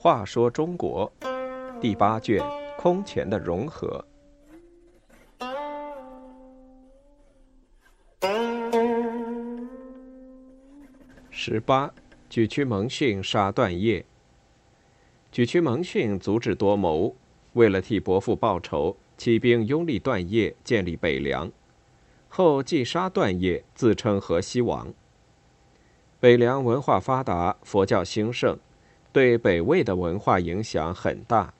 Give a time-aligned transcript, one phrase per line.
[0.00, 1.12] 话说中国
[1.80, 2.42] 第八卷
[2.78, 4.02] 空前的融合。
[11.30, 11.92] 十八，
[12.30, 14.04] 举渠蒙逊杀段业。
[15.30, 17.14] 举渠蒙逊足智多谋，
[17.52, 21.50] 为了替伯父报仇，起兵拥立段业，建立北凉。
[22.28, 24.92] 后继杀段业，自称河西王。
[26.20, 28.58] 北凉文化发达，佛教兴盛，
[29.12, 31.54] 对北魏的文化影响很大。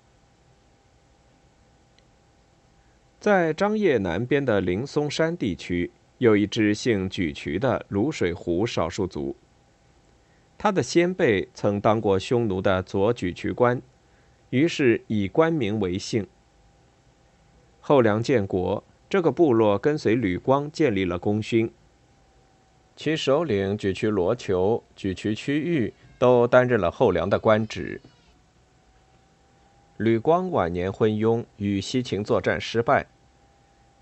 [3.20, 9.34] 在张掖南边的灵松山地区，有一支姓沮渠的卤水湖少数族。
[10.56, 13.80] 他的先辈曾当过匈奴的左沮渠官，
[14.50, 16.26] 于是以官名为姓。
[17.80, 21.72] 后梁建国，这个部落跟随吕光建立了功勋。
[22.94, 28.00] 其首领举渠罗求、举渠区域都担任了后梁的官职。
[29.96, 33.06] 吕光晚年昏庸，与西秦作战失败。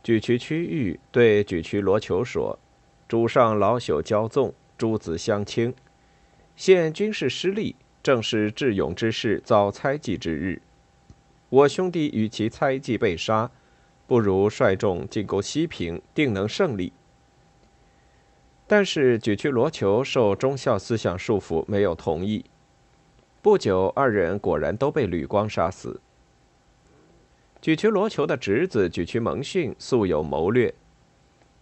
[0.03, 2.59] 举渠区域对举渠罗求说
[3.09, 5.75] ：“主上老朽骄纵，诸子相轻。”
[6.57, 10.63] 现军事失利，正是智勇之士遭猜忌之日。
[11.49, 13.51] 我兄弟与其猜忌被杀，
[14.07, 16.93] 不如率众进攻西平，定能胜利。
[18.67, 22.45] 但是举渠罗求受忠孝思想束缚，没有同意。
[23.43, 26.01] 不久，二人果然都被吕光杀死。
[27.61, 30.75] 举渠罗求的侄子举渠蒙逊素有谋略，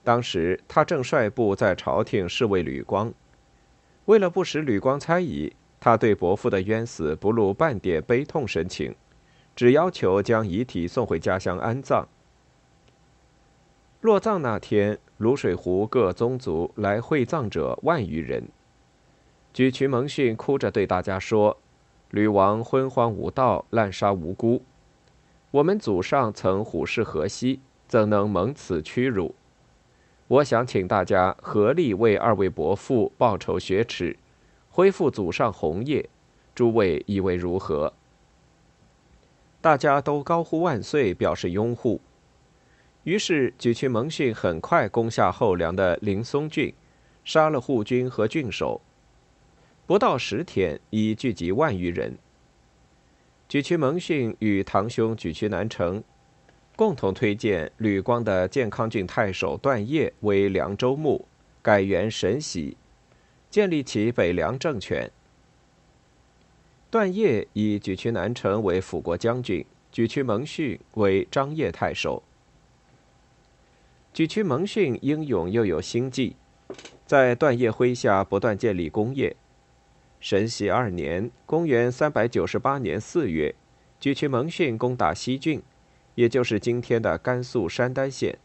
[0.02, 3.12] 当时他正率部在朝廷侍卫吕光。
[4.06, 8.94] 为了不使吕光猜疑，他对伯父的冤死不露半点悲痛神情，
[9.54, 12.06] 只要求将遗体送回家乡安葬。
[14.04, 18.46] 落葬那天，卤水湖各宗族来会葬者万余人。
[19.54, 21.56] 举渠蒙逊哭着对大家说
[22.12, 24.62] ：“吕王昏荒无道，滥杀无辜。
[25.52, 29.34] 我们祖上曾虎视河西，怎能蒙此屈辱？”
[30.28, 34.18] 我想请大家合力为二位伯父报仇雪耻，
[34.68, 36.06] 恢复祖上红业，
[36.54, 37.94] 诸位以为如何？
[39.62, 42.02] 大家都高呼万岁，表示拥护。
[43.04, 46.74] 于是举渠蒙逊很快攻下后梁的灵松郡，
[47.24, 48.80] 杀了护军和郡守，
[49.86, 52.18] 不到十天已聚集万余人。
[53.48, 56.02] 举渠蒙逊与堂兄举渠南城。
[56.76, 61.24] 共同推荐吕光的健康郡太守段业为凉州牧，
[61.62, 62.76] 改元神喜，
[63.48, 65.08] 建立起北凉政权。
[66.90, 72.24] 段业以举渠南城为辅国将军，举渠蒙逊为张掖太守。
[74.14, 76.36] 举渠蒙逊英勇又有心计，
[77.04, 79.34] 在段业麾下不断建立功业。
[80.20, 83.52] 神禧二年（公元398年四月），
[83.98, 85.60] 举渠蒙逊攻打西郡。
[86.14, 88.38] 也就是今天的甘肃山丹县。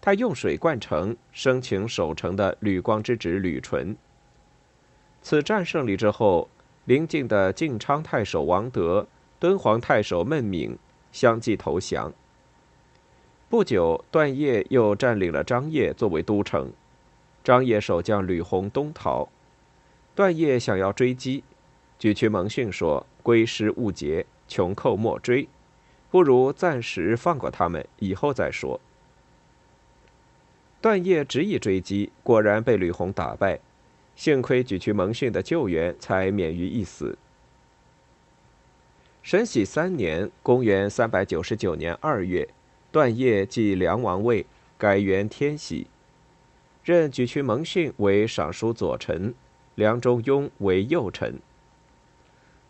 [0.00, 3.96] 他用水灌城，生擒守城的吕光之侄吕纯。
[5.22, 6.48] 此战胜利之后，
[6.84, 9.06] 邻近的晋昌太守王德、
[9.38, 10.76] 敦煌太守孟敏
[11.12, 12.12] 相继投降。
[13.50, 16.70] 不久，段业又占领了张掖作为都城。
[17.42, 19.30] 张掖守将吕弘东逃，
[20.14, 21.42] 段业想要追击，
[21.98, 25.48] 举渠蒙逊说：“归师勿捷，穷寇莫追。”
[26.10, 28.78] 不如暂时放过他们，以后再说。
[30.82, 33.60] 段业执意追击，果然被吕弘打败。
[34.14, 37.16] 幸亏举渠蒙逊的救援，才免于一死。
[39.22, 42.48] 神喜三年（公元399年二月），
[42.98, 44.44] 段业继梁王位，
[44.76, 45.86] 改元天喜，
[46.82, 49.32] 任举渠蒙逊为尚书左丞，
[49.76, 51.34] 梁中庸为右丞。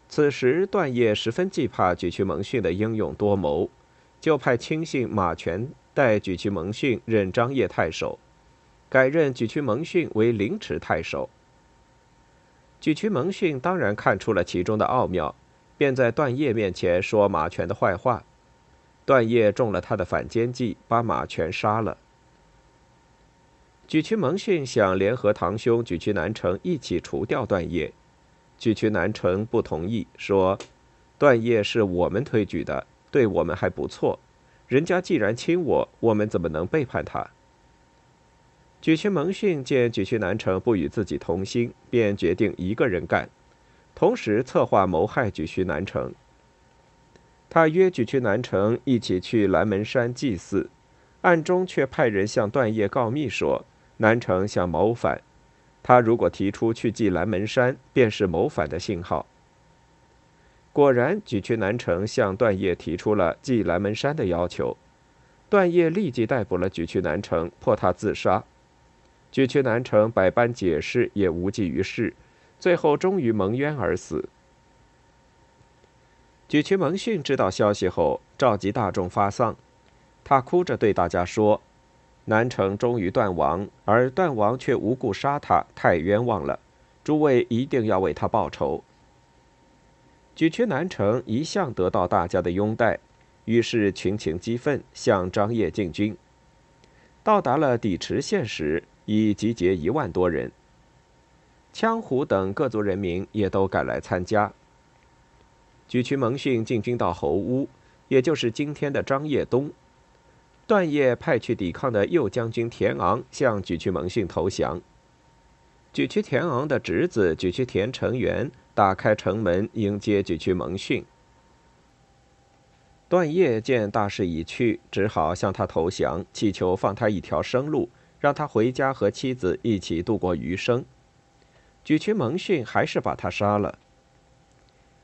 [0.07, 3.71] 此时，段业十分惧怕举渠蒙逊的英勇多谋，
[4.21, 8.19] 就派亲信马权代举渠蒙逊任张掖太守，
[8.91, 11.31] 改任举渠蒙逊为凌迟太守。
[12.79, 15.35] 举渠蒙逊当然看出了其中的奥妙，
[15.79, 18.23] 便在段业面前说马权的坏话。
[19.09, 21.97] 段业中了他的反间计，把马全杀了。
[23.89, 27.91] 沮渠蒙逊想联合堂兄沮渠南城一起除掉段业。
[28.61, 30.59] 沮渠南城不同意，说
[31.17, 34.19] ：“段业是我们推举的，对我们还不错。
[34.67, 37.31] 人家既然亲我，我们怎么能背叛他？”
[38.85, 43.31] 沮渠蒙逊见沮渠南城不与自己同心，便决定一个人干，
[43.95, 46.13] 同时策划谋害沮渠南城。
[47.51, 50.69] 他约举去南城一起去蓝门山祭祀，
[51.23, 53.65] 暗中却派人向段业告密说
[53.97, 55.21] 南城想谋反，
[55.83, 59.27] 他如果提出去祭蓝门山，便是谋反的信号。
[60.73, 64.77] 果然，举区南城向段业提出了祭蓝门山的要求，
[65.49, 68.45] 段业立即逮捕了举区南城，迫他自杀。
[69.33, 72.15] 举区南城百般解释也无济于事，
[72.61, 74.29] 最后终于蒙冤而死。
[76.49, 79.55] 举区蒙逊知道消息后，召集大众发丧，
[80.25, 81.61] 他哭着对大家说
[82.25, 86.59] ：“南城终于断亡，而段王却无故杀他，太冤枉了！
[87.05, 88.83] 诸位一定要为他报仇。”
[90.35, 92.99] 举区南城一向得到大家的拥戴，
[93.45, 96.17] 于是群情激愤，向张掖进军。
[97.23, 100.51] 到达了氐池县时，已集结一万多人。
[101.75, 104.51] 羌胡等各族人民也都赶来参加。
[105.89, 107.69] 举区蒙逊进军到侯屋，
[108.07, 109.73] 也就是今天的张掖东。
[110.67, 114.81] 段业派去抵抗的右将军田昂向举区蒙逊投降。
[115.93, 118.51] 举区田昂的侄子举区田成元。
[118.79, 121.05] 打开城门迎接举区蒙逊。
[123.09, 127.89] 段业见大势已去，只好向他投降，祈求放他一条生路，
[128.21, 130.85] 让他回家和妻子一起度过余生。
[131.83, 133.81] 举区蒙逊还是把他杀了。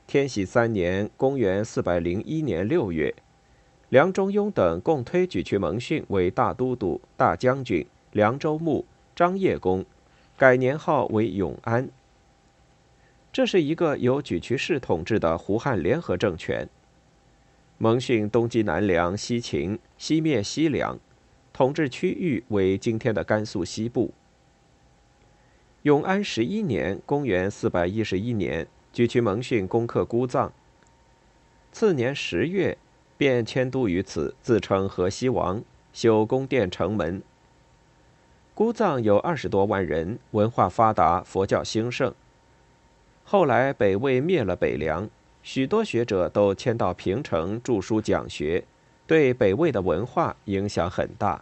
[0.07, 3.15] 天禧三年（公元401年）六月，
[3.89, 8.85] 梁中庸等共推举区蒙逊为大都督、大将军、凉州牧、
[9.15, 9.83] 张掖公，
[10.37, 11.89] 改年号为永安。
[13.33, 16.69] 这是一个由举渠氏统治的胡汉联合政权。
[17.79, 20.99] 蒙逊东击南梁、西秦，西灭西凉，
[21.51, 24.13] 统治区域为今天的甘肃西部。
[25.81, 30.51] 永安十一年（公元411年），举渠蒙逊攻克姑臧。
[31.73, 32.77] 次年十月，
[33.17, 35.61] 便迁都于此，自称河西王，
[35.91, 37.21] 修宫殿城门。
[38.53, 42.13] 姑臧有二十多万人，文化发达，佛教兴盛。
[43.25, 45.09] 后来北魏灭了北凉，
[45.43, 48.63] 许多学者都迁到平城著书讲学，
[49.05, 51.41] 对北魏的文化影响很大。